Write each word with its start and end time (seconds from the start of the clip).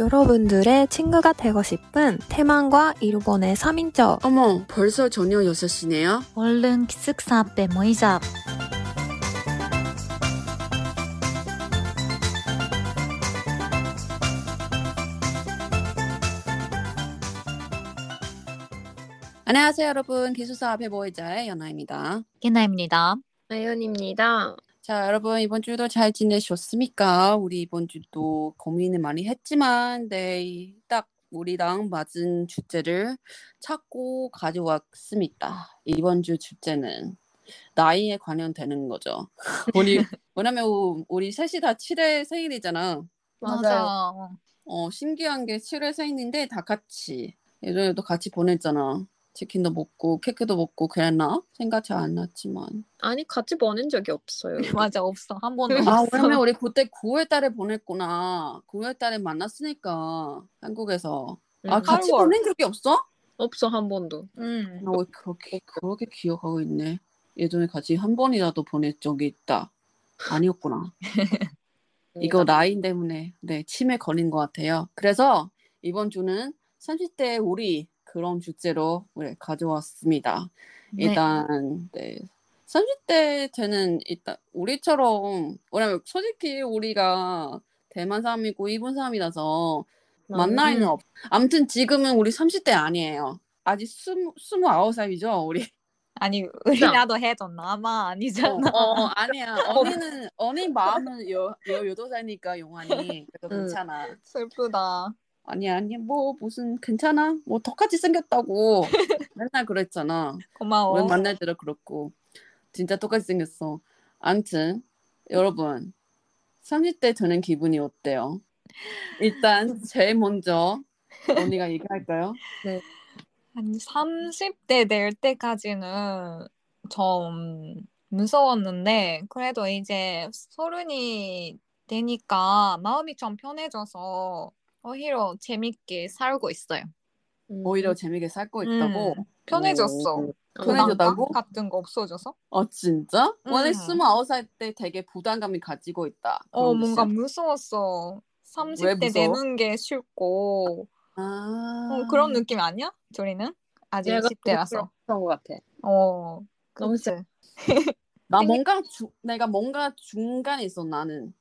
여러분들의 0.00 0.88
친구가 0.88 1.34
되고 1.34 1.62
싶은 1.62 2.18
태만과 2.28 2.94
일본의 3.00 3.54
3인조. 3.54 4.24
어머, 4.24 4.64
벌써 4.66 5.08
저녁 5.08 5.42
6시네요? 5.42 6.22
얼른 6.34 6.86
기숙사 6.86 7.38
앞에 7.38 7.68
모이자. 7.68 8.20
안녕하세요, 19.44 19.88
여러분. 19.88 20.32
기숙사 20.32 20.72
앞에 20.72 20.88
모이자의 20.88 21.46
연아입니다. 21.46 22.22
깨나입니다. 22.40 23.14
아연입니다. 23.48 24.56
자, 24.84 25.06
여러분, 25.06 25.40
이번 25.40 25.62
주도 25.62 25.88
잘 25.88 26.12
지내셨습니까? 26.12 27.36
우리 27.36 27.62
이번 27.62 27.88
주도 27.88 28.52
고민을 28.58 28.98
많이 28.98 29.26
했지만, 29.26 30.10
네, 30.10 30.74
딱 30.88 31.08
우리랑 31.30 31.88
맞은 31.88 32.48
주제를 32.48 33.16
찾고 33.60 34.28
가져왔습니다. 34.28 35.80
이번 35.86 36.22
주 36.22 36.36
주제는 36.36 37.16
나이에 37.74 38.18
관련되는 38.18 38.88
거죠. 38.88 39.26
우리, 39.74 39.96
왜냐면 40.34 40.66
우리 41.08 41.32
셋이 41.32 41.62
다 41.62 41.72
7회 41.72 42.26
생일이잖아. 42.26 43.02
맞아. 43.40 43.86
어, 44.66 44.90
신기한 44.90 45.46
게 45.46 45.56
7회 45.56 45.94
생일인데 45.94 46.48
다 46.48 46.60
같이. 46.60 47.34
예전에도 47.62 48.02
같이 48.02 48.28
보냈잖아. 48.28 49.06
치킨도 49.34 49.70
먹고 49.72 50.20
케이크도 50.20 50.56
먹고 50.56 50.86
그랬나? 50.88 51.42
생각 51.52 51.82
잘 51.84 51.98
안 51.98 52.14
났지만. 52.14 52.84
아니 53.00 53.26
같이 53.26 53.56
보낸 53.56 53.88
적이 53.88 54.12
없어요. 54.12 54.58
맞아 54.90 55.02
없어 55.02 55.36
한 55.42 55.56
번도 55.56 55.76
아, 55.90 56.00
없어. 56.02 56.16
왜냐면 56.16 56.38
우리 56.40 56.52
그때 56.52 56.84
9월 56.84 57.28
달에 57.28 57.50
보냈구나. 57.50 58.62
9월 58.68 58.96
달에 58.98 59.18
만났으니까 59.18 60.42
한국에서. 60.60 61.38
아, 61.66 61.78
음, 61.78 61.82
같이 61.82 62.10
8월. 62.10 62.18
보낸 62.18 62.44
적이 62.44 62.64
없어? 62.64 63.04
없어 63.36 63.66
한 63.68 63.88
번도. 63.88 64.28
음. 64.38 64.80
나왜 64.84 65.04
그렇게 65.10 65.60
그렇게 65.64 66.06
기억하고 66.10 66.60
있네. 66.60 67.00
예전에 67.36 67.66
같이 67.66 67.96
한 67.96 68.14
번이라도 68.14 68.62
보낸 68.62 68.92
적이 69.00 69.26
있다. 69.26 69.72
아니었구나. 70.30 70.92
이거 72.20 72.44
나이 72.44 72.80
때문에 72.80 73.34
네 73.40 73.64
치매 73.66 73.96
걸린 73.96 74.30
것 74.30 74.38
같아요. 74.38 74.88
그래서 74.94 75.50
이번 75.82 76.10
주는 76.10 76.52
30대 76.78 77.40
우리 77.44 77.88
그런 78.14 78.38
주제로 78.38 79.06
네, 79.14 79.34
가져왔습니다. 79.40 80.48
네. 80.92 81.06
일단 81.06 81.90
네 81.92 82.20
30대 82.66 83.52
때는 83.52 83.98
일단 84.04 84.36
우리처럼 84.52 85.56
왜냐면 85.72 86.00
솔직히 86.04 86.62
우리가 86.62 87.60
대만 87.88 88.22
사람이고 88.22 88.68
일본 88.68 88.94
사람이라서 88.94 89.84
만 90.28 90.54
나이는 90.54 90.86
없. 90.86 91.00
아무튼 91.28 91.66
지금은 91.66 92.14
우리 92.14 92.30
30대 92.30 92.72
아니에요. 92.72 93.40
아직 93.64 93.86
스무 93.86 94.32
스물아홉 94.38 94.94
살이죠 94.94 95.44
우리. 95.46 95.66
아니 96.14 96.46
우리나도 96.64 97.18
해줬나 97.18 97.72
아마 97.72 98.10
아니잖아. 98.10 98.70
어, 98.72 99.02
어, 99.02 99.06
아니야. 99.16 99.56
언니는 100.06 100.28
언니 100.36 100.68
마음은 100.68 101.28
여 101.30 101.56
여여덟 101.66 102.08
살니까 102.08 102.60
용환이 102.60 103.26
그래도 103.32 103.48
응. 103.50 103.58
괜찮아. 103.66 104.06
슬프다. 104.22 105.12
아니야 105.44 105.76
아니야 105.76 105.98
뭐 105.98 106.34
무슨 106.40 106.78
괜찮아 106.80 107.36
뭐 107.46 107.58
똑같이 107.58 107.98
생겼다고 107.98 108.82
맨날 109.34 109.66
그랬잖아. 109.66 110.38
고마워. 110.54 110.96
왜 110.96 111.06
만날 111.06 111.36
때도 111.36 111.54
그렇고 111.54 112.12
진짜 112.72 112.96
똑같이 112.96 113.26
생겼어. 113.26 113.80
아무튼 114.18 114.82
여러분 115.30 115.92
30대 116.62 117.16
되는 117.16 117.40
기분이 117.40 117.78
어때요? 117.78 118.40
일단 119.20 119.80
제일 119.84 120.14
먼저 120.16 120.80
언니가 121.28 121.70
얘기할까요? 121.70 122.34
한 123.54 123.72
30대 123.72 124.88
될 124.88 125.12
때까지는 125.12 126.46
좀 126.90 127.86
무서웠는데 128.08 129.22
그래도 129.28 129.66
이제 129.68 130.28
서른이 130.32 131.58
되니까 131.86 132.78
마음이 132.82 133.16
좀 133.16 133.36
편해져서 133.36 134.50
오히려 134.84 135.34
재밌게 135.40 136.08
살고 136.08 136.50
있어요. 136.50 136.84
음. 137.50 137.62
오히려 137.66 137.94
재밌게 137.94 138.28
살고 138.28 138.62
있다고. 138.62 139.14
음, 139.18 139.24
편해졌어. 139.46 140.16
오. 140.16 140.28
어, 140.30 140.34
편해졌다고? 140.64 141.26
같은 141.26 141.68
거 141.68 141.78
없어져서 141.78 142.34
아 142.50 142.66
진짜? 142.70 143.34
원래 143.46 143.70
음. 143.70 143.72
스물아홉 143.72 144.26
살 144.26 144.46
때 144.58 144.72
되게 144.72 145.04
부담감이 145.04 145.58
가지고 145.60 146.06
있다. 146.06 146.40
어 146.52 146.74
뭔가 146.74 147.04
뜻이야? 147.04 147.14
무서웠어. 147.20 148.22
왜 148.82 148.94
30대 148.94 149.06
무서워? 149.06 149.34
되는 149.34 149.56
게 149.56 149.76
싫고 149.76 150.86
아 151.16 151.88
어, 151.90 152.06
그런 152.08 152.32
느낌 152.32 152.60
아니야? 152.60 152.92
조리는? 153.12 153.52
아직 153.90 154.10
내가 154.10 154.28
10대라서. 154.28 154.90
그런 155.06 155.20
것 155.20 155.26
같아. 155.26 155.60
어. 155.82 156.40
너무 156.78 156.92
그치? 156.92 157.10
나 158.26 158.42
뭔가 158.42 158.80
주, 158.82 159.10
내가 159.22 159.46
뭔가 159.46 159.92
중간에 159.96 160.64
있어 160.64 160.84
나는. 160.84 161.34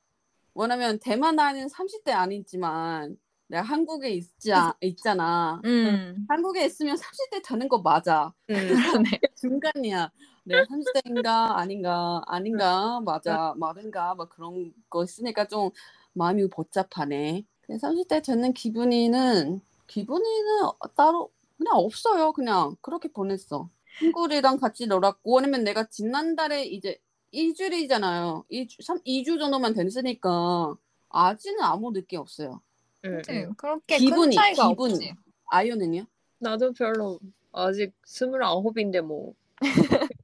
왜냐면 0.55 0.99
대만 0.99 1.35
나이는 1.35 1.67
30대 1.69 2.11
아니지만 2.11 3.17
내가 3.47 3.61
한국에 3.63 4.09
있지 4.09 4.51
아- 4.53 4.73
있잖아. 4.81 5.61
음. 5.65 6.25
한국에 6.27 6.65
있으면 6.65 6.95
30대 6.95 7.41
되는 7.43 7.67
거 7.67 7.79
맞아. 7.79 8.33
음. 8.49 8.55
그러네. 8.55 9.19
중간이야. 9.35 10.11
내가 10.45 10.63
30대인가 10.65 11.55
아닌가 11.55 12.21
아닌가 12.27 12.99
맞아 13.01 13.53
맞은가 13.57 14.15
막 14.15 14.29
그런 14.29 14.73
거 14.89 15.03
있으니까 15.03 15.47
좀 15.47 15.69
마음이 16.13 16.49
복잡하네. 16.49 17.45
30대 17.69 18.21
되는 18.23 18.53
기분이는 18.53 19.61
기분이는 19.87 20.69
따로 20.95 21.31
그냥 21.57 21.75
없어요. 21.75 22.33
그냥 22.33 22.75
그렇게 22.81 23.07
보냈어. 23.09 23.69
친구들이랑 23.99 24.57
같이 24.57 24.87
놀았고 24.87 25.35
왜냐면 25.37 25.63
내가 25.63 25.85
지난달에 25.85 26.65
이제 26.65 26.97
2주일이잖아요. 27.33 28.45
2주, 28.51 28.81
3, 28.83 28.97
2주 29.05 29.39
정도만 29.39 29.73
됐으니까 29.73 30.75
아직은 31.09 31.61
아무 31.61 31.93
느낌 31.93 32.19
없어요. 32.19 32.61
음. 33.05 33.53
그렇게 33.55 33.97
기분이, 33.97 34.35
큰 34.35 34.41
차이가 34.41 34.69
기분이. 34.69 34.93
없지. 34.93 35.13
아이언은요? 35.47 36.05
나도 36.39 36.73
별로 36.73 37.19
아직 37.51 37.93
스물아홉인데 38.05 39.01
뭐. 39.01 39.33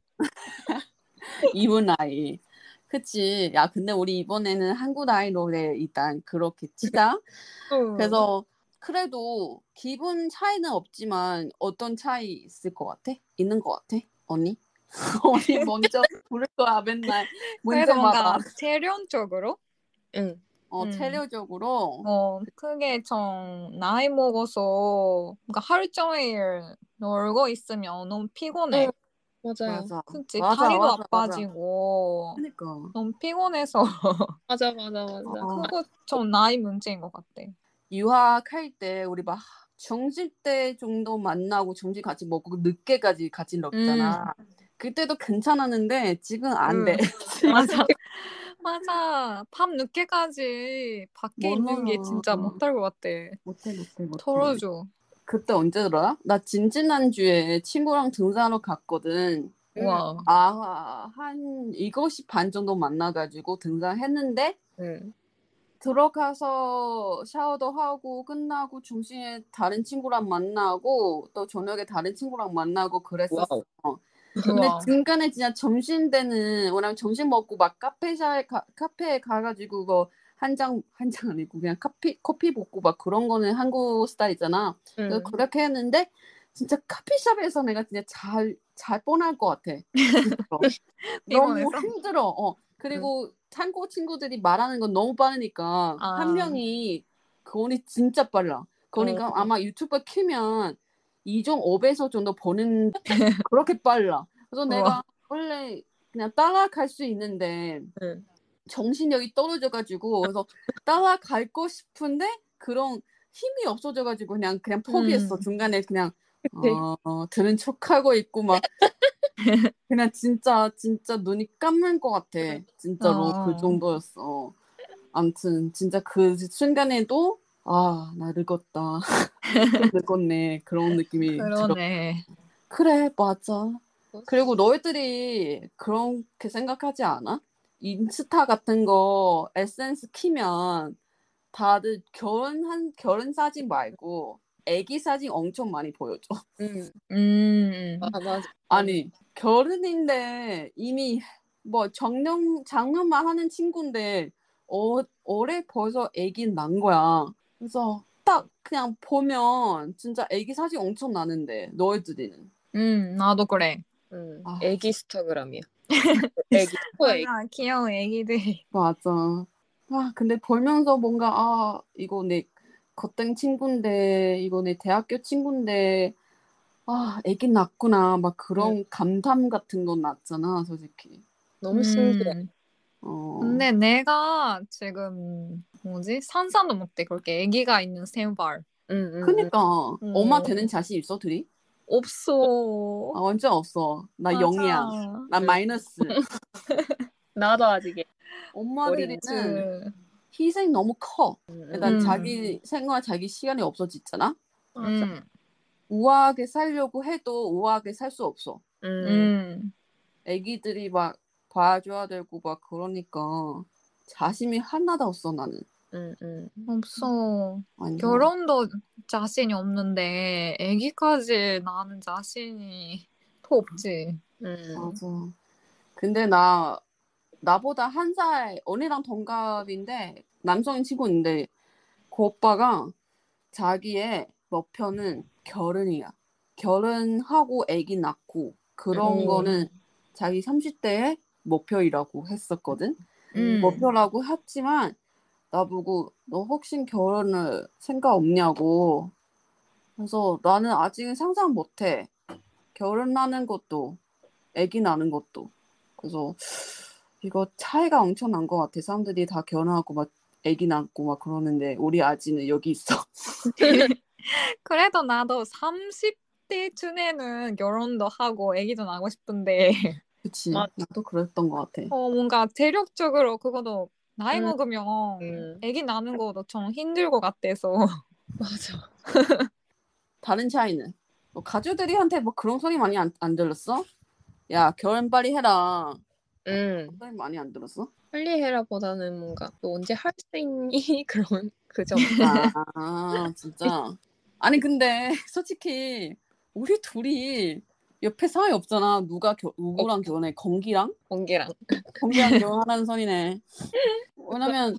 이분 1.53 1.85
나이. 1.85 2.39
그치. 2.87 3.51
야, 3.53 3.67
근데 3.67 3.91
우리 3.91 4.17
이번에는 4.19 4.73
한국 4.73 5.05
나이로래 5.05 5.75
일단 5.77 6.21
그렇게 6.25 6.67
치자. 6.75 7.19
그래서 7.97 8.45
그래도 8.79 9.61
기분 9.73 10.29
차이는 10.29 10.71
없지만 10.71 11.51
어떤 11.59 11.95
차이 11.95 12.31
있을 12.31 12.73
것 12.73 12.85
같아? 12.85 13.11
있는 13.37 13.59
것 13.59 13.73
같아? 13.73 14.03
언니? 14.25 14.57
언니 15.23 15.59
먼저 15.65 16.01
부를 16.29 16.47
거야 16.55 16.81
맨날 16.81 17.27
그래도 17.67 17.93
뭔가 17.93 18.39
재련적으로 18.55 19.57
응. 20.15 20.41
어 20.69 20.85
음. 20.85 20.91
체력적으로 20.91 22.03
어 22.05 22.39
그게 22.55 23.01
좀 23.03 23.77
나이 23.79 24.07
먹어서 24.09 25.35
뭔가 25.45 25.59
하루 25.61 25.89
종일 25.91 26.61
놀고 26.97 27.47
있으면 27.49 28.07
너무 28.09 28.27
피곤해. 28.33 28.85
응. 28.85 28.91
맞아요. 29.41 29.81
맞아 29.81 30.01
그치 30.05 30.39
맞아, 30.39 30.63
다리도 30.63 30.83
맞아. 30.83 31.03
아파지고 31.03 32.33
그러니까 32.35 32.65
너무 32.93 33.11
피곤해서 33.13 33.83
맞아 34.47 34.71
맞아 34.73 35.05
맞아. 35.05 35.19
어. 35.25 35.47
그거 35.63 35.83
좀 36.05 36.29
나이 36.29 36.57
문제인 36.57 36.99
것 36.99 37.11
같아. 37.11 37.27
유학할 37.91 38.71
때 38.77 39.03
우리 39.05 39.23
막 39.23 39.39
정시 39.77 40.29
때 40.43 40.75
정도 40.75 41.17
만나고 41.17 41.73
점심 41.73 42.01
같이 42.01 42.25
먹고 42.25 42.57
늦게까지 42.57 43.29
같이 43.29 43.57
먹잖아. 43.57 44.33
그때도 44.77 45.15
괜찮았는데 45.15 46.19
지금 46.21 46.51
안 46.51 46.83
돼. 46.85 46.97
맞아. 47.53 47.85
맞아. 48.61 49.43
밤 49.51 49.75
늦게까지 49.75 51.07
밖에 51.13 51.51
있는 51.51 51.85
게 51.85 51.97
몰라. 51.97 52.01
진짜 52.03 52.35
못할 52.35 52.73
것 52.73 52.81
같아. 52.81 53.09
못해 53.43 53.73
못해 53.73 54.05
못해. 54.05 54.23
털어줘. 54.23 54.85
그때 55.25 55.53
언제더라? 55.53 56.17
나 56.23 56.39
진지난 56.39 57.11
주에 57.11 57.61
친구랑 57.61 58.11
등산하러 58.11 58.59
갔거든. 58.59 59.53
와. 59.75 60.17
아, 60.25 61.11
한 61.15 61.71
7시 61.73 62.25
반 62.27 62.51
정도 62.51 62.75
만나가지고 62.75 63.57
등산했는데 63.59 64.57
응. 64.79 65.13
들어가서 65.79 67.23
샤워도 67.25 67.71
하고 67.71 68.23
끝나고 68.23 68.81
점심에 68.81 69.41
다른 69.51 69.83
친구랑 69.83 70.27
만나고 70.27 71.29
또 71.33 71.47
저녁에 71.47 71.85
다른 71.85 72.13
친구랑 72.13 72.53
만나고 72.53 72.99
그랬었어. 73.01 73.63
근데 74.41 74.67
우와. 74.67 74.79
중간에 74.85 75.31
진짜 75.31 75.53
점심 75.53 76.09
때는 76.11 76.73
왜냐면 76.73 76.95
점심 76.95 77.29
먹고 77.29 77.57
막 77.57 77.79
카페샤에 77.79 78.45
가, 78.45 78.63
카페에 78.75 79.19
가가지고 79.21 79.79
그거 79.79 80.09
한장 80.37 80.81
한 80.93 81.11
장 81.11 81.31
아니고 81.31 81.59
그냥 81.59 81.75
커피 81.79 82.17
커피 82.23 82.51
먹고 82.51 82.81
막 82.81 82.97
그런 82.97 83.27
거는 83.27 83.53
한국 83.53 84.07
스타일이잖아. 84.07 84.77
응. 84.99 85.23
그렇게 85.23 85.63
했는데 85.63 86.09
진짜 86.53 86.77
커피숍에서 86.87 87.61
내가 87.63 87.83
진짜 87.83 88.03
잘잘 88.07 89.01
뻔할 89.05 89.37
것 89.37 89.47
같아. 89.47 89.77
너무? 91.25 91.71
힘들어. 91.81 92.23
어. 92.27 92.55
그리고 92.77 93.31
한국 93.53 93.89
친구들이 93.89 94.39
말하는 94.41 94.79
건 94.79 94.93
너무 94.93 95.15
빠르니까 95.15 95.97
아. 95.99 96.15
한 96.19 96.33
명이 96.33 97.03
그 97.43 97.61
언니 97.63 97.83
진짜 97.85 98.29
빨라. 98.29 98.65
그러니까 98.91 99.27
어. 99.29 99.33
아마 99.35 99.59
유튜브 99.59 100.03
키면 100.03 100.77
2.5배속 101.25 102.11
정도 102.11 102.33
보는 102.33 102.91
그렇게 103.49 103.77
빨라. 103.81 104.25
그래서 104.49 104.65
내가 104.65 105.03
원래 105.29 105.81
그냥 106.11 106.31
따라갈 106.35 106.87
수 106.87 107.03
있는데 107.05 107.81
응. 108.01 108.25
정신력이 108.69 109.33
떨어져가지고 109.33 110.21
그래서 110.21 110.45
따라갈 110.85 111.47
거 111.47 111.67
싶은데 111.67 112.25
그런 112.57 113.01
힘이 113.31 113.67
없어져가지고 113.67 114.33
그냥 114.35 114.59
그냥 114.59 114.81
포기했어. 114.81 115.35
음. 115.35 115.41
중간에 115.41 115.81
그냥. 115.81 116.11
어, 116.55 117.27
들은 117.29 117.57
척하고 117.57 118.13
있고 118.15 118.43
막 118.43 118.61
그냥 119.87 120.11
진짜 120.11 120.71
진짜 120.77 121.17
눈이 121.17 121.59
감는 121.59 121.99
것 121.99 122.11
같아. 122.11 122.39
진짜로 122.77 123.29
어. 123.29 123.43
그 123.43 123.55
정도였어. 123.57 124.53
아무튼 125.11 125.73
진짜 125.73 125.99
그 126.01 126.35
순간에도 126.37 127.39
아 127.71 128.13
나 128.17 128.31
늙었다. 128.35 128.63
좀 128.71 128.99
늙었네 129.93 130.61
그런 130.65 130.95
느낌이 130.95 131.37
들어. 131.37 131.67
그러네. 131.67 132.25
그래 132.67 133.09
맞아. 133.15 133.71
그리고 134.25 134.55
너희들이 134.55 135.69
그렇게 135.75 136.49
생각하지 136.49 137.03
않아? 137.03 137.41
인스타 137.79 138.45
같은 138.45 138.85
거 138.85 139.49
에센스 139.55 140.09
키면 140.11 140.97
다들 141.51 142.01
결혼한 142.11 142.93
결혼 142.97 143.33
사진 143.33 143.67
말고 143.67 144.39
애기 144.65 144.99
사진 144.99 145.29
엄청 145.31 145.71
많이 145.71 145.91
보여줘. 145.91 146.27
응. 146.61 146.91
음. 147.11 147.99
아 148.01 148.19
맞아. 148.19 148.49
아니 148.67 149.09
결혼인데 149.35 150.71
이미 150.75 151.21
뭐 151.63 151.89
정년 151.89 152.63
장년만 152.65 153.27
하는 153.27 153.49
친구인데 153.49 154.31
어 154.67 154.97
올해 155.23 155.63
벌써 155.67 156.09
애기 156.15 156.47
난 156.47 156.79
거야. 156.79 157.25
그래서 157.59 158.03
딱 158.23 158.47
그냥 158.63 158.95
보면 159.01 159.95
진짜 159.97 160.25
애기 160.31 160.53
사진 160.53 160.79
엄청 160.79 161.11
나는데 161.11 161.71
너희들이는 161.73 162.51
음, 162.75 163.15
나도 163.17 163.45
그래. 163.45 163.83
응. 164.13 164.41
아. 164.45 164.59
애기 164.63 164.91
스타그램이야. 164.91 165.61
애기 166.51 166.77
또 166.97 167.09
애기. 167.11 167.25
아, 167.27 167.43
귀여운 167.51 167.91
애기들이. 167.91 168.65
맞아. 168.69 169.45
아 169.91 170.11
근데 170.15 170.37
보면서 170.37 170.97
뭔가 170.97 171.31
아 171.33 171.81
이거 171.95 172.23
내 172.23 172.43
겉땡 172.95 173.35
친구인데 173.35 174.39
이거 174.41 174.61
내 174.61 174.77
대학교 174.77 175.21
친구인데 175.21 176.13
아 176.85 177.19
애기 177.25 177.47
낳구나 177.47 178.17
막 178.17 178.37
그런 178.37 178.85
감담 178.89 179.49
같은 179.49 179.85
건 179.85 180.01
났잖아 180.01 180.63
솔직히. 180.65 181.23
너무 181.59 181.83
신기해. 181.83 182.31
음. 182.31 182.49
어. 183.01 183.39
근데 183.41 183.71
내가 183.71 184.61
지금 184.69 185.63
뭐지? 185.83 186.21
상상도 186.21 186.75
못해. 186.75 187.03
그렇게 187.03 187.41
애기가 187.43 187.81
있는 187.81 188.05
생활. 188.05 188.63
응, 188.91 189.11
응, 189.13 189.25
그니까 189.25 189.59
음. 190.03 190.13
엄마 190.15 190.41
되는 190.41 190.67
자신 190.67 190.97
있어 190.97 191.17
둘이? 191.17 191.45
없어. 191.87 193.11
아, 193.15 193.21
완전 193.21 193.53
없어. 193.53 194.07
나 194.15 194.31
맞아. 194.31 194.39
영이야. 194.45 194.85
나 195.29 195.39
응. 195.39 195.45
마이너스. 195.45 196.01
응. 196.01 196.09
나도 197.33 197.65
아직 197.65 197.97
애. 197.97 198.03
엄마들이는 198.53 199.19
그, 199.21 199.91
희생 200.37 200.71
너무 200.71 200.93
커. 200.99 201.37
일단 201.71 201.93
음. 201.93 201.99
자기 201.99 202.59
생활, 202.63 203.01
자기 203.01 203.27
시간이 203.27 203.61
없어지잖아. 203.61 204.35
음, 204.77 205.21
우아하게 205.89 206.47
살려고 206.47 207.03
해도 207.05 207.49
우아하게 207.51 207.93
살 207.93 208.11
수 208.11 208.25
없어. 208.25 208.59
응. 208.83 209.07
음. 209.07 209.73
애기들이 210.25 210.89
막 210.89 211.17
봐줘야 211.49 212.07
되고 212.07 212.39
막 212.43 212.61
그러니까 212.61 213.19
자신이 214.09 214.57
하나도 214.57 215.05
없어 215.05 215.31
나는. 215.31 215.61
응, 215.93 216.15
응. 216.21 216.49
없어. 216.65 217.61
완전. 217.77 218.29
결혼도 218.29 218.69
자신이 219.07 219.53
없는데 219.53 220.55
애기까지 220.59 221.61
낳는 221.63 222.01
자신이 222.01 223.09
더 223.41 223.55
없지. 223.57 224.19
응. 224.45 224.91
맞아. 224.91 225.07
근데 225.95 226.27
나 226.27 226.79
나보다 227.41 227.87
한 227.87 228.13
살 228.15 228.61
언니랑 228.65 229.03
동갑인데 229.03 230.23
남성인 230.43 230.83
친구인데 230.83 231.47
그 232.09 232.23
오빠가 232.23 232.87
자기의 233.51 234.27
목표는 234.49 235.23
결혼이야. 235.45 236.11
결혼하고 236.57 237.65
아기 237.69 237.97
낳고 237.97 238.55
그런 238.75 239.25
음. 239.25 239.25
거는 239.25 239.69
자기 240.13 240.41
30대의 240.41 241.17
목표이라고 241.43 242.27
했었거든. 242.29 242.97
음. 243.35 243.61
목표라고 243.61 244.25
했지만 244.25 244.95
나보고 245.51 246.13
너 246.25 246.43
혹시 246.43 246.85
결혼을 246.85 247.67
생각 247.79 248.13
없냐고. 248.15 249.11
그래서 249.95 250.39
나는 250.43 250.71
아직은 250.71 251.15
상상 251.15 251.53
못해. 251.53 252.07
결혼하는 252.75 253.45
것도, 253.47 253.97
아기 254.57 254.81
낳는 254.81 255.11
것도. 255.11 255.51
그래서 255.97 256.35
이거 257.21 257.47
차이가 257.57 258.01
엄청 258.01 258.31
난 258.31 258.47
것 258.47 258.57
같아. 258.57 258.81
사람들이 258.81 259.25
다 259.25 259.41
결혼하고 259.43 259.93
막 259.93 260.09
아기 260.45 260.67
낳고 260.67 261.05
막 261.05 261.19
그러는데 261.19 261.75
우리 261.79 262.01
아지는 262.01 262.47
여기 262.47 262.71
있어. 262.71 262.95
그래도 264.63 265.01
나도 265.03 265.43
30대 265.45 266.75
중에는 266.75 267.55
결혼도 267.55 268.07
하고 268.19 268.55
애기도 268.57 268.85
낳고 268.85 269.09
싶은데 269.09 269.71
그치? 270.21 270.51
맞- 270.51 270.69
나도 270.75 271.03
그랬던 271.03 271.49
것 271.49 271.71
같아. 271.71 271.87
어, 271.89 272.09
뭔가 272.09 272.47
체력적으로 272.53 273.37
그것도 273.37 273.89
나이 274.15 274.39
음. 274.39 274.45
먹으면 274.45 274.83
응. 275.21 275.59
애기 275.61 275.83
낳는 275.83 276.17
것도 276.17 276.43
좀 276.43 276.71
힘들 276.71 277.09
것 277.09 277.19
같아서 277.19 277.73
맞아. 278.39 278.89
다른 280.21 280.49
차이는? 280.49 280.93
뭐 281.31 281.43
가족들이한테 281.43 282.19
뭐 282.21 282.33
그런 282.33 282.59
소리 282.59 282.77
많이 282.77 282.97
안, 282.97 283.11
안 283.19 283.35
들었어? 283.35 283.83
야, 284.51 284.71
결혼 284.71 285.09
빨리 285.09 285.35
해라. 285.35 285.93
응. 286.47 286.89
소리 286.99 287.11
많이 287.11 287.37
안 287.37 287.53
들었어? 287.53 287.87
빨리 288.11 288.41
해라 288.41 288.63
보다는 288.63 289.19
뭔가 289.19 289.51
너 289.61 289.73
언제 289.73 289.93
할 289.93 290.11
수 290.17 290.37
있니? 290.37 291.05
그런 291.07 291.51
그 291.67 291.85
점. 291.85 291.99
아, 292.75 293.31
진짜. 293.35 293.95
아니, 294.39 294.59
근데 294.59 295.11
솔직히 295.27 296.15
우리 296.53 296.79
둘이 296.81 297.61
옆에 298.01 298.27
사이 298.27 298.51
없잖아. 298.51 299.01
누가 299.07 299.33
겨, 299.33 299.51
누구랑 299.57 300.01
결혼해? 300.01 300.33
건기랑? 300.33 300.93
번개랑. 301.09 301.49
건기랑 301.99 302.39
결혼하는 302.39 302.85
선이네. 302.85 303.41
왜냐면 304.31 304.77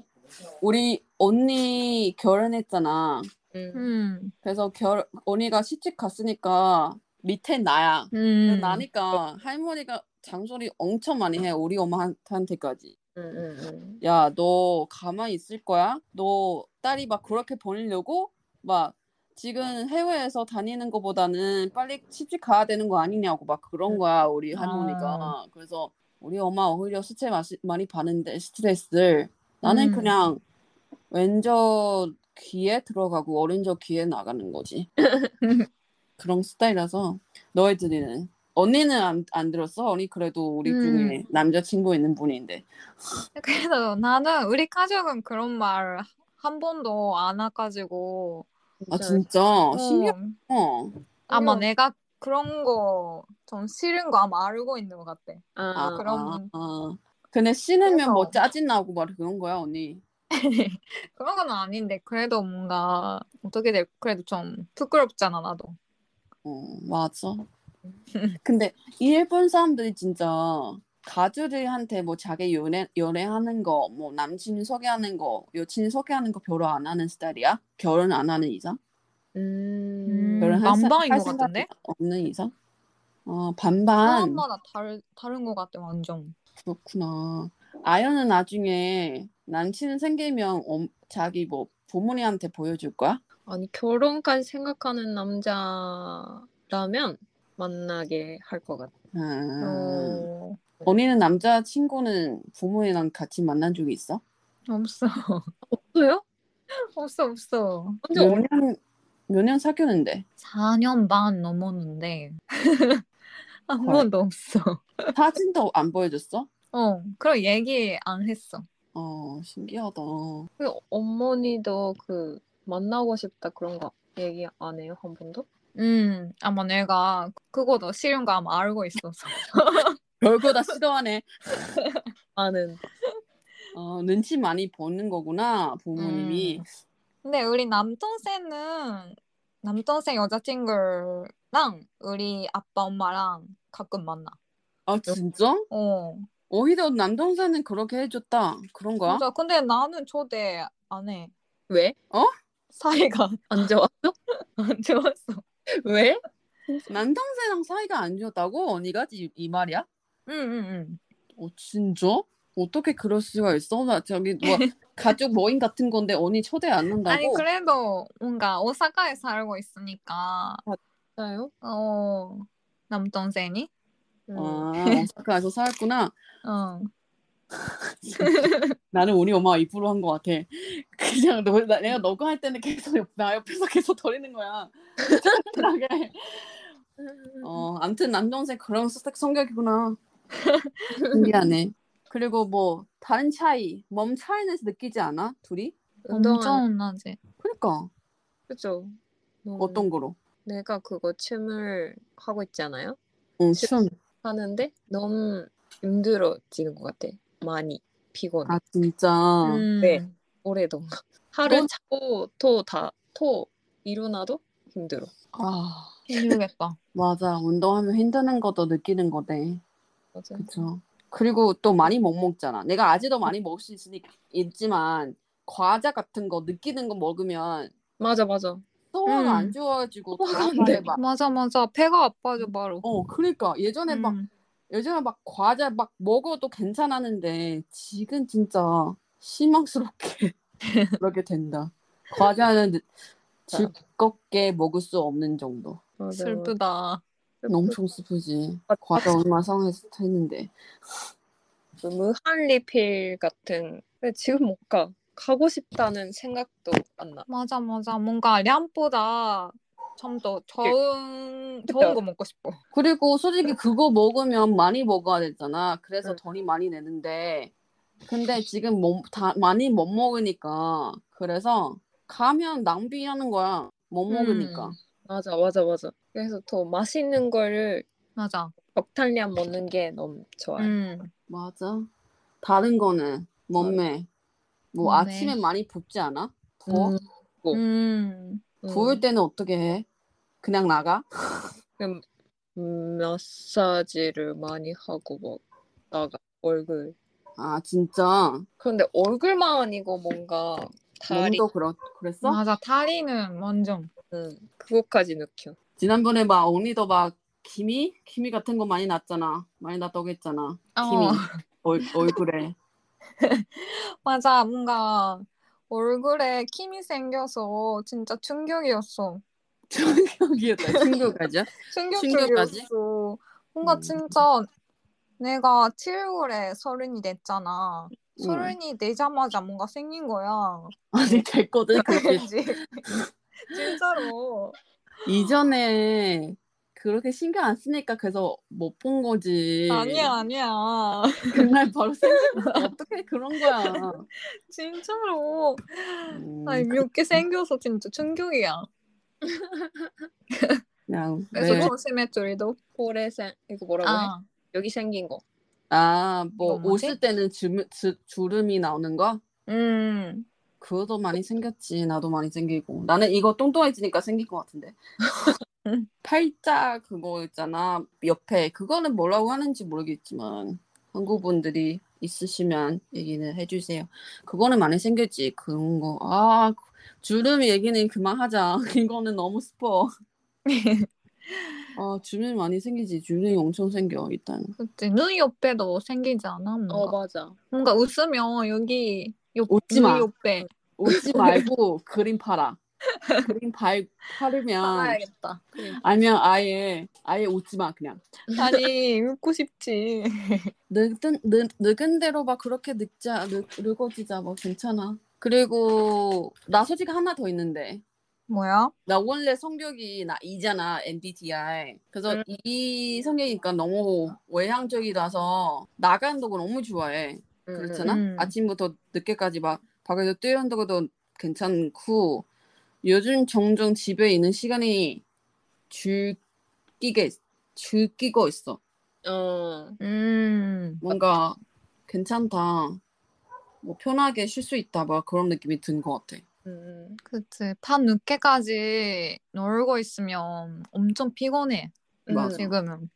우리 0.63 1.05
언니 1.19 2.15
결혼했잖아. 2.19 3.23
응. 3.57 3.73
음. 3.75 4.33
그래서 4.41 4.71
결 4.71 5.07
언니가 5.25 5.63
시집 5.63 5.97
갔으니까 5.97 6.95
밑에 7.23 7.59
나야. 7.59 8.09
음. 8.15 8.59
나니까 8.61 9.37
할머니가 9.41 10.03
장소리 10.23 10.71
엄청 10.79 11.19
많이 11.19 11.39
해. 11.39 11.51
우리 11.51 11.77
엄마한테까지. 11.77 12.97
응, 13.19 13.23
응, 13.23 13.57
응. 13.61 13.99
야, 14.05 14.31
너 14.35 14.87
가만히 14.89 15.35
있을 15.35 15.63
거야? 15.65 15.99
너 16.13 16.65
딸이 16.81 17.07
막 17.07 17.23
그렇게 17.23 17.57
보내려고 17.57 18.31
막 18.63 18.95
지금 19.41 19.89
해외에서 19.89 20.45
다니는 20.45 20.91
것보다는 20.91 21.71
빨리 21.73 22.03
시집 22.11 22.41
가야 22.41 22.67
되는 22.67 22.89
거 22.89 22.99
아니냐고 22.99 23.45
막 23.47 23.61
그런 23.63 23.97
거야, 23.99 24.25
우리 24.25 24.53
할머니가. 24.53 25.47
그래서 25.51 25.91
우리 26.21 26.39
엄마 26.39 26.67
오히려 26.67 27.01
스트레스 27.01 27.31
마시- 27.33 27.59
많이 27.63 27.87
받는데 27.87 28.39
스트레스를 28.39 29.29
나는 29.61 29.89
음. 29.89 29.95
그냥 29.95 30.39
왼쪽 31.09 32.13
귀에 32.37 32.81
들어가고 32.81 33.41
오른쪽 33.41 33.79
귀에 33.81 34.05
나가는 34.05 34.53
거지. 34.53 34.91
그런 36.17 36.43
스타일이라서 36.43 37.19
너희들이는 37.53 38.29
언니는 38.55 39.01
안, 39.01 39.25
안 39.33 39.51
들었어? 39.51 39.87
언니 39.91 40.07
그래도 40.07 40.59
우리 40.59 40.71
음. 40.71 40.81
중에 40.83 41.25
남자친구 41.31 41.95
있는 41.95 42.15
분인데. 42.15 42.65
그래도 43.43 43.95
나는 43.97 44.45
우리 44.49 44.67
가족은 44.67 45.23
그런 45.23 45.51
말 45.53 46.03
한 46.43 46.59
번도 46.59 47.19
안 47.19 47.39
해가지고 47.39 48.47
아 48.91 48.99
진짜 48.99 49.41
신기하 49.79 50.15
어, 50.49 50.55
어. 50.87 50.93
아마. 51.29 51.55
내가 51.57 51.93
그런 52.19 52.65
거 52.65 53.25
좀 53.47 53.67
싫은 53.67 54.11
거 54.13 54.19
아마 54.19 54.47
알고 54.47 54.79
있는 54.79 54.97
것 54.97 55.05
같아. 55.05 55.33
아, 55.57 55.63
아, 55.77 55.97
그럼- 55.97 56.49
아. 56.53 56.95
근데 57.33 57.53
싫으면 57.53 57.97
그래서- 57.97 58.13
뭐 58.13 58.31
짜증 58.31 58.65
나고 58.67 58.93
막 58.93 59.09
그런 59.17 59.39
거야 59.41 59.57
언니. 59.57 60.01
그런 61.15 61.35
건 61.37 61.51
아닌데 61.51 62.01
그래도 62.05 62.43
뭔가 62.43 63.19
어떻게 63.43 63.73
될 63.73 63.87
그래도 63.99 64.23
좀 64.23 64.69
부끄럽잖아 64.77 65.41
나도. 65.41 65.75
어 66.45 66.79
맞아. 66.89 67.35
근데 68.45 68.73
일본 69.01 69.49
사람들이 69.49 69.95
진짜 69.95 70.27
가족들한테 71.03 72.03
뭐 72.03 72.17
자기 72.17 72.55
연애 72.55 72.89
연애하는 72.97 73.63
거, 73.63 73.89
뭐 73.91 74.13
남친 74.13 74.65
소개하는 74.65 75.17
거, 75.17 75.45
여친 75.55 75.91
소개하는 75.91 76.33
거 76.33 76.41
별로 76.41 76.67
안 76.67 76.87
하는 76.87 77.09
스타일이야? 77.09 77.61
결혼 77.79 78.13
안 78.13 78.31
하는 78.31 78.49
이상? 78.49 78.79
음. 79.37 80.07
음, 80.09 80.41
결혼 80.41 80.63
할것 80.63 81.25
같은데? 81.39 81.67
없는 81.83 82.27
이상? 82.27 82.51
어 83.25 83.53
반반. 83.53 84.21
사람마다 84.23 84.63
다르 84.73 85.01
다른 85.15 85.45
것 85.45 85.55
같아 85.55 85.81
완전. 85.81 86.35
그렇구나. 86.65 87.49
아연은 87.85 88.29
나중에 88.29 89.29
남친 89.45 89.99
생기면 89.99 90.63
엄- 90.67 90.89
자기 91.09 91.47
뭐 91.47 91.67
부모님한테 91.89 92.49
보여줄 92.49 92.93
거야? 92.93 93.21
아니 93.47 93.71
결혼까지 93.73 94.43
생각하는 94.45 95.15
남자라면 95.15 97.17
만나게 97.57 98.39
할 98.45 98.61
것 98.61 98.77
같아. 98.77 98.93
음. 99.17 99.63
어, 99.65 100.57
언니는 100.85 101.19
남자 101.19 101.63
친구는 101.63 102.43
부모님이랑 102.55 103.11
같이 103.13 103.43
만난 103.43 103.75
적이 103.75 103.93
있어? 103.93 104.21
없어. 104.69 105.07
없어요? 105.71 106.23
없어, 106.95 107.25
없어. 107.25 107.95
언제 108.09 108.27
몇 108.27 108.39
년, 108.51 108.77
몇 109.27 109.43
년 109.45 109.59
사귀었는데? 109.59 110.25
4년 110.37 111.07
반 111.09 111.43
넘었는데 111.43 112.33
한 113.69 113.79
헐. 113.81 113.93
번도 113.93 114.21
없어. 114.21 114.61
사진도 115.17 115.71
안 115.75 115.93
보여줬어? 115.93 116.47
어, 116.73 117.03
그럼 117.19 117.39
얘기 117.39 117.99
안 118.05 118.29
했어. 118.29 118.63
어, 118.95 119.41
신기하다. 119.45 120.01
그 120.57 120.73
어머니도 120.89 121.95
그 122.07 122.39
만나고 122.65 123.17
싶다 123.17 123.51
그런 123.51 123.79
거 123.79 123.91
얘기 124.19 124.47
안 124.59 124.81
해요 124.81 124.97
한 125.03 125.15
번도? 125.15 125.45
음, 125.79 126.33
아마 126.43 126.65
내가 126.65 127.31
그거도 127.53 127.93
싫은 127.93 128.25
거 128.25 128.33
아마 128.33 128.59
알고 128.61 128.85
있어서. 128.87 129.27
별거 130.21 130.53
다 130.53 130.63
시도하네. 130.63 131.23
아는 132.35 132.77
어, 133.75 134.03
눈치 134.03 134.37
많이 134.37 134.71
보는 134.71 135.09
거구나, 135.09 135.75
부모님이. 135.77 136.59
음. 136.59 136.65
근데 137.23 137.43
우리 137.43 137.67
남동생은 137.67 139.15
남동생 139.61 140.17
여자친구랑 140.17 141.87
우리 142.01 142.49
아빠 142.53 142.83
엄마랑 142.85 143.47
가끔 143.71 144.05
만나. 144.05 144.31
아, 144.87 144.99
진짜? 144.99 145.55
어, 145.71 146.19
오히려 146.49 146.91
남동생은 146.91 147.63
그렇게 147.63 147.99
해줬다. 147.99 148.57
그런 148.73 148.99
거야? 148.99 149.13
맞아. 149.13 149.31
근데 149.31 149.61
나는 149.61 150.05
초대 150.07 150.67
안 150.89 151.09
해. 151.09 151.29
왜? 151.69 151.95
사이가 152.71 153.31
안 153.49 153.69
좋았어? 153.69 153.89
안 154.57 154.83
좋았어. 154.83 155.43
왜? 155.85 156.19
남동생이랑 156.89 157.63
사이가 157.63 157.99
안 158.01 158.17
좋았다고? 158.19 158.73
언니가 158.73 159.07
이, 159.11 159.31
이 159.35 159.49
말이야? 159.49 159.85
응, 160.29 160.35
응, 160.35 160.65
응. 160.69 160.99
어, 161.37 161.47
진짜? 161.57 162.07
어떻게 162.57 162.93
그럴 162.95 163.21
수가 163.21 163.55
있어? 163.57 163.85
나 163.85 164.01
저기 164.01 164.35
뭐 164.35 164.41
가족 164.97 165.33
모임 165.33 165.59
같은 165.59 165.89
건데 165.91 166.15
언니 166.15 166.43
초대 166.43 166.69
안 166.69 166.91
한다고? 166.91 167.15
아니 167.15 167.29
그래도 167.35 168.07
뭔가 168.21 168.61
오사카에 168.61 169.15
살고 169.15 169.57
있으니까 169.57 170.57
진짜요? 171.17 171.51
어 171.61 172.39
남동생이 172.89 173.69
음. 174.29 174.37
아, 174.39 174.73
오사카에서 175.09 175.51
살았구나. 175.51 176.11
어 176.47 176.81
나는 178.91 179.15
우리 179.15 179.33
엄마 179.33 179.57
입으로 179.57 179.89
한 179.89 180.01
것 180.01 180.11
같아. 180.23 180.31
그냥 180.97 181.43
너, 181.45 181.61
나, 181.65 181.81
내가 181.81 181.99
너가 181.99 182.27
할 182.27 182.41
때는 182.41 182.61
계속 182.61 182.97
옆- 182.97 183.11
나 183.15 183.35
옆에서 183.37 183.67
계속 183.67 183.95
거리는 183.97 184.33
거야. 184.33 184.69
어, 187.45 187.77
아무튼 187.81 188.11
남동생 188.11 188.59
그런 188.59 188.89
스- 188.89 189.01
성격이구나. 189.15 189.97
신기하네. 191.13 191.73
그리고 192.11 192.45
뭐 192.45 192.87
다른 192.99 193.31
차이, 193.31 193.85
몸 193.89 194.17
차이는 194.17 194.59
느끼지 194.63 195.01
않아? 195.01 195.35
둘이? 195.43 195.73
운동은 196.09 196.37
엄청 196.39 196.77
나지. 196.77 197.17
그러니까 197.39 197.89
그죠? 198.49 198.89
너무 199.43 199.63
어떤 199.65 199.89
거로? 199.91 200.15
내가 200.45 200.79
그거 200.81 201.13
춤을 201.13 201.95
하고 202.17 202.43
있잖아요. 202.43 202.97
응, 203.41 203.53
춤. 203.53 203.89
하는데 204.23 204.73
너무 204.87 205.47
힘들어지는 205.81 206.75
것 206.75 206.83
같아. 206.99 207.09
많이 207.45 207.81
피곤해. 208.13 208.53
아 208.55 208.59
진짜. 208.73 209.45
음. 209.55 209.81
네. 209.81 210.07
오래동안 210.43 210.89
하루 211.31 211.57
넌- 211.57 211.67
자고 211.69 212.29
또다또 212.39 213.47
일어나도 213.85 214.41
힘들어. 214.71 215.07
아 215.33 215.89
힘들겠다. 216.07 216.77
맞아. 216.93 217.39
운동하면 217.39 217.95
힘드는 217.95 218.41
것도 218.41 218.67
느끼는 218.67 219.11
거네. 219.11 219.61
맞아. 220.13 220.35
그쵸. 220.37 220.81
그리고 221.09 221.53
또 221.55 221.75
많이 221.75 221.99
못 221.99 222.13
먹잖아. 222.15 222.63
내가 222.65 222.91
아직도 222.93 223.19
많이 223.19 223.41
먹을 223.41 223.59
수 223.61 223.73
있으니 223.73 224.03
있지만 224.33 225.17
과자 225.45 225.91
같은 225.91 226.29
거 226.29 226.43
느끼는 226.47 226.89
거 226.89 226.95
먹으면 226.95 227.71
맞아 227.99 228.25
맞아. 228.25 228.57
소화가 228.93 229.31
음. 229.31 229.37
안 229.37 229.53
좋아지고 229.53 230.19
돼. 230.67 230.81
막 230.81 231.01
맞아 231.01 231.29
맞아 231.31 231.67
배가 231.67 232.05
아파져 232.05 232.47
바로. 232.47 232.81
어, 232.83 233.03
그러니까 233.05 233.55
예전에 233.59 233.97
막 233.97 234.15
음. 234.15 234.29
예전에 234.73 235.01
막 235.01 235.19
과자 235.25 235.71
막 235.71 235.91
먹어도 235.97 236.49
괜찮았는데 236.49 237.63
지금 237.71 238.27
진짜 238.27 238.61
실망스럽게 239.19 240.33
그렇게 241.01 241.23
된다. 241.23 241.71
과자는 242.11 242.73
느- 242.73 242.81
즐겁게 243.47 244.53
먹을 244.53 244.81
수 244.81 244.99
없는 245.01 245.39
정도. 245.39 245.81
맞아. 245.97 246.25
슬프다. 246.25 247.03
엄청 247.51 247.87
슬프지. 247.87 248.59
맞- 248.69 248.79
과자 248.81 249.13
얼마나 249.15 249.43
상했는데. 249.43 250.51
그 251.81 251.87
무한리필 251.87 253.17
같은. 253.19 253.81
근데 254.01 254.13
지금 254.15 254.47
못 254.47 254.59
가. 254.69 254.91
가고 255.15 255.49
싶다는 255.49 256.13
생각도 256.13 256.73
안 256.97 257.15
나. 257.15 257.25
맞아 257.27 257.61
맞아 257.61 257.99
뭔가 257.99 258.43
량보다 258.43 259.51
좀 259.97 260.19
더 260.19 260.41
좋은. 260.47 261.63
좋은 261.67 261.95
거 261.95 262.01
먹고 262.01 262.25
싶어. 262.25 262.53
그리고 262.73 263.19
솔직히 263.19 263.55
그거 263.55 263.91
먹으면 263.91 264.57
많이 264.57 264.83
먹어야 264.83 265.21
되잖아. 265.21 265.79
그래서 265.83 266.11
응. 266.13 266.17
돈이 266.17 266.43
많이 266.43 266.71
내는데. 266.71 267.53
근데 268.09 268.41
지금 268.41 268.81
못, 268.81 269.03
다, 269.13 269.35
많이 269.37 269.69
못 269.69 269.87
먹으니까. 269.87 270.95
그래서 271.11 271.77
가면 272.07 272.65
낭비하는 272.65 273.31
거야. 273.31 273.71
못 273.89 274.07
먹으니까. 274.11 274.69
음. 274.69 274.73
맞아 275.11 275.37
맞아 275.37 275.65
맞아. 275.65 275.91
그래서 276.13 276.41
더 276.47 276.65
맛있는 276.65 277.31
거를 277.31 277.83
맞아. 278.15 278.53
적당량 278.77 279.35
먹는 279.35 279.67
게 279.67 279.91
너무 279.91 280.25
좋아요. 280.39 280.65
음. 280.65 281.11
맞아. 281.27 281.83
다른 282.41 282.79
거는 282.79 283.27
몸매. 283.49 284.07
뭐 284.71 284.85
몸매. 284.85 284.97
아침에 285.11 285.35
많이 285.35 285.67
붓지 285.67 285.99
않아? 285.99 286.33
부어? 286.61 286.91
음, 286.91 286.99
뭐. 287.43 287.55
음. 287.55 288.41
부을 288.69 289.01
때는 289.01 289.21
어떻게 289.21 289.59
해? 289.59 289.85
그냥 290.41 290.69
나가? 290.69 291.03
그럼 291.77 292.01
마사지를 292.55 294.35
많이 294.35 294.73
하고 294.87 295.19
뭐 295.19 295.39
나가 295.91 296.19
얼굴. 296.41 296.95
아 297.37 297.59
진짜. 297.65 298.41
그런데 298.59 298.85
얼굴만 298.93 299.63
아니고 299.63 299.99
뭔가 299.99 300.57
다리 301.01 301.37
몸도 301.37 301.49
그렇 301.49 301.75
그랬어? 301.99 302.31
맞아 302.31 302.57
다리는 302.63 303.41
완전. 303.41 303.91
응, 304.13 304.37
그거까지 304.59 305.15
느껴. 305.17 305.55
지난번에 305.77 306.25
막 306.25 306.47
언니도 306.47 306.87
막 306.87 307.15
기미 307.43 307.95
기미 308.05 308.31
같은 308.31 308.59
거 308.59 308.67
많이 308.67 308.87
났잖아. 308.87 309.47
많이 309.59 309.79
났다고 309.79 310.09
했잖아. 310.09 310.59
기미 310.75 311.07
어. 311.07 311.13
얼, 311.63 311.81
얼굴에. 311.95 312.55
맞아 314.03 314.45
뭔가 314.45 315.21
얼굴에 315.69 316.45
김이 316.53 316.83
생겨서 316.83 317.83
진짜 317.87 318.17
충격이었어. 318.17 319.21
충격이었다. 319.69 320.79
충격하죠? 320.81 321.45
충격적이었어. 321.73 323.17
뭔가 323.53 323.75
음. 323.75 323.81
진짜 323.81 324.43
내가 325.19 325.71
7월에 325.77 326.55
서른이 326.55 327.03
됐잖아. 327.03 327.89
음. 327.91 328.23
서른이 328.23 328.77
되자마자 328.79 329.41
뭔가 329.41 329.67
생긴 329.67 330.09
거야. 330.09 330.67
아니 330.93 331.23
됐거든. 331.23 331.83
그지? 331.83 332.45
진짜로. 333.55 334.53
이전에 335.09 336.35
그렇게 336.75 337.11
신경 337.13 337.45
안 337.45 337.57
쓰니까 337.57 337.97
그래서 337.97 338.37
못 338.49 338.79
본 338.79 339.03
거지. 339.03 339.69
아니야 339.71 340.13
아니야. 340.13 340.49
그날 341.35 341.71
바로 341.73 341.93
생겼어. 341.95 342.51
어떻게 342.67 343.03
그런 343.05 343.29
거야. 343.39 343.93
진짜로. 344.51 345.57
음, 346.17 346.45
아니 346.49 346.65
몇개 346.65 347.05
생겨서 347.05 347.59
진짜 347.59 347.89
충격이야. 347.91 348.63
그냥 350.87 351.27
그래서 351.33 351.53
왜- 351.55 351.61
조심했죠 351.61 352.21
우리도. 352.23 352.57
볼에 352.75 353.11
생 353.11 353.33
이거 353.49 353.67
뭐라고 353.67 353.91
해? 353.91 353.95
아, 353.95 354.21
여기 354.55 354.71
생긴 354.71 355.09
거. 355.09 355.19
아, 355.69 356.25
뭐? 356.35 356.61
옷을 356.65 356.99
때는 356.99 357.31
주, 357.31 357.65
주, 357.71 357.95
주름이 358.07 358.59
나오는 358.59 358.97
거? 358.97 359.21
음. 359.49 360.25
그것도 360.61 360.99
많이 360.99 361.23
생겼지. 361.23 361.87
나도 361.87 362.11
많이 362.11 362.31
생기고. 362.31 362.85
나는 362.87 363.11
이거 363.13 363.35
똥똥해지니까 363.37 364.01
생길 364.01 364.27
것 364.29 364.39
같은데. 364.39 364.75
음. 365.67 365.89
팔자 366.03 366.81
그거 366.81 367.25
있잖아. 367.25 367.85
옆에. 368.05 368.51
그거는 368.51 368.97
뭐라고 368.97 369.33
하는지 369.33 369.65
모르겠지만 369.65 370.59
한국 370.93 371.23
분들이 371.23 371.81
있으시면 372.01 372.81
얘기는 372.95 373.35
해주세요. 373.35 373.89
그거는 374.25 374.59
많이 374.59 374.79
생겼지. 374.79 375.33
그런 375.37 375.81
거. 375.81 375.99
아, 376.03 376.53
주름 377.03 377.43
얘기는 377.45 377.89
그만하자. 377.89 378.59
이거는 378.77 379.17
너무 379.17 379.41
스포. 379.41 379.89
아, 381.77 381.99
주름이 382.03 382.35
많이 382.35 382.61
생기지. 382.61 383.03
주름이 383.03 383.37
엄청 383.37 383.71
생겨, 383.71 384.09
일단. 384.11 384.45
그치. 384.59 384.91
눈 384.91 385.17
옆에도 385.17 385.81
생기지 385.81 386.27
않아? 386.27 386.59
뭔가. 386.59 386.75
어 386.77 386.87
맞아. 386.91 387.35
뭔가 387.51 387.75
웃으면 387.75 388.49
여기 388.49 389.15
옆, 389.37 389.51
웃지 389.51 389.81
마. 389.81 389.95
눈 389.95 390.01
옆에 390.03 390.47
웃지 390.77 391.13
말고 391.17 391.81
그림 391.85 392.19
팔아. 392.19 392.57
그림 393.27 393.53
발 393.53 393.87
팔으면 394.19 394.65
알아야겠다. 394.65 395.43
아니면 395.83 396.17
아예 396.21 396.89
아예 397.05 397.27
웃지 397.27 397.57
마 397.57 397.73
그냥. 397.73 398.01
아니 398.39 399.01
웃고 399.21 399.33
싶지. 399.33 400.05
늙은 400.71 401.19
늙, 401.25 401.49
늙은 401.59 401.99
대로 401.99 402.25
막 402.25 402.39
그렇게 402.39 402.73
늙자 402.73 403.27
늙, 403.27 403.47
늙어지자 403.59 404.23
뭐 404.23 404.35
괜찮아. 404.35 404.97
그리고 405.19 406.33
나 406.47 406.65
솔직히 406.65 406.91
하나 406.91 407.15
더 407.15 407.29
있는데 407.29 407.83
뭐야? 408.27 408.71
나 408.87 408.99
원래 408.99 409.35
성격이 409.35 410.05
나 410.07 410.17
이잖아 410.23 410.81
MBTI. 410.85 411.77
그래서 411.91 412.15
음. 412.15 412.23
이 412.45 413.03
성격이니까 413.03 413.53
너무 413.53 414.09
외향적이라서 414.29 415.67
나가는 415.77 416.21
거 416.21 416.29
너무 416.29 416.63
좋아해. 416.63 417.19
그렇잖아. 417.57 417.95
음. 417.95 418.17
아침부터 418.19 418.75
늦게까지 418.95 419.41
막 419.41 419.63
밖에서 419.85 420.15
뛰어는 420.15 420.49
것도 420.51 420.89
괜찮고 421.19 422.25
요즘 422.85 423.27
종종 423.27 423.75
집에 423.75 424.11
있는 424.13 424.33
시간이 424.33 425.05
줄기게 425.69 427.11
줄기고 427.55 428.29
있어. 428.29 428.59
어. 429.07 429.77
음. 429.81 430.79
뭔가 430.81 431.35
괜찮다. 431.87 432.39
뭐 433.63 433.77
편하게 433.79 434.27
쉴 434.27 434.43
수 434.43 434.57
있다. 434.57 434.85
막 434.85 435.05
그런 435.05 435.29
느낌이 435.29 435.61
든 435.61 435.83
것 435.83 436.07
같아. 436.07 436.23
음. 436.47 436.97
그치. 437.05 437.55
밤 437.61 437.85
늦게까지 437.85 439.19
놀고 439.33 439.79
있으면 439.79 440.63
엄청 440.71 441.13
피곤해. 441.13 441.71
맞아. 442.07 442.37
지금은 442.37 442.91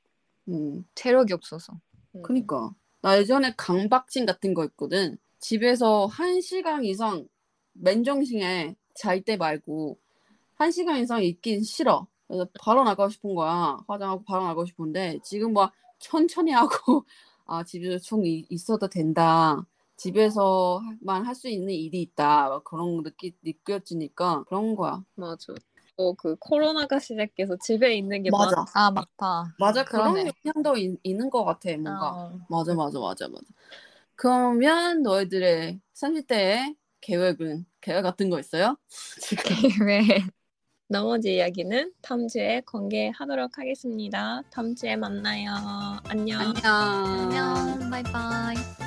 음. 0.49 0.85
체력이 0.95 1.33
없어서. 1.35 1.75
음. 2.15 2.23
그니까 2.23 2.75
나 3.05 3.19
예전에 3.19 3.55
강박증 3.57 4.27
같은 4.27 4.55
거 4.55 4.65
있거든. 4.67 5.19
집에서 5.41 6.07
한 6.07 6.41
시간 6.43 6.85
이상 6.85 7.29
맨정신에 7.75 8.77
잘 8.95 9.23
때 9.23 9.37
말고 9.37 9.99
한 10.57 10.71
시간 10.73 11.01
이상 11.01 11.23
있긴 11.25 11.65
싫어. 11.65 12.07
그래서 12.29 12.49
바로 12.61 12.85
나가고 12.85 13.11
싶은 13.11 13.35
거야. 13.37 13.79
화장하고 13.89 14.25
바로 14.25 14.43
나가고 14.45 14.67
싶은데 14.67 15.21
지금 15.25 15.55
막 15.55 15.73
천천히 16.01 16.53
하고 16.53 17.07
아 17.47 17.65
집에서 17.65 17.99
좀 18.05 18.27
이- 18.27 18.47
있어도 18.51 18.89
된다. 18.89 19.67
집에서만 19.99 21.27
할 21.27 21.35
수 21.37 21.49
있는 21.49 21.75
일이 21.75 22.03
있다. 22.03 22.51
막 22.51 22.65
그런 22.65 23.03
느끼 23.05 23.35
느껴지니까 23.45 24.45
그런 24.49 24.77
거야. 24.77 25.05
맞아. 25.17 25.55
어, 25.97 26.13
그 26.15 26.37
코로나가 26.37 26.99
시작해서 26.99 27.57
집에 27.63 27.95
있는 27.95 28.23
게 28.23 28.31
맞아. 28.31 28.65
아 28.75 28.91
맞다. 28.91 29.55
맞아. 29.59 29.85
그런 29.85 30.15
그러네. 30.15 30.33
영향도 30.45 30.77
있, 30.77 30.99
있는 31.03 31.31
것 31.31 31.45
같아. 31.45 31.71
뭔가. 31.77 32.11
어. 32.11 32.39
맞아, 32.49 32.75
맞아, 32.75 32.99
맞아, 32.99 33.29
맞아. 33.29 33.45
그러면 34.17 35.03
너희들의 35.03 35.81
30대의 35.95 36.77
계획은 37.01 37.67
계획 37.81 38.03
같은 38.03 38.31
거 38.31 38.39
있어요? 38.39 38.77
왜? 39.87 40.03
나머지 40.87 41.37
이야기는 41.37 41.93
다음 42.03 42.29
주에 42.29 42.61
공개하도록 42.67 43.59
하겠습니다. 43.59 44.43
다음 44.51 44.75
주에 44.75 44.97
만나요. 44.97 45.51
안녕. 46.09 46.41
안녕. 46.41 46.65
안녕. 46.65 47.91
바이바이. 47.91 48.84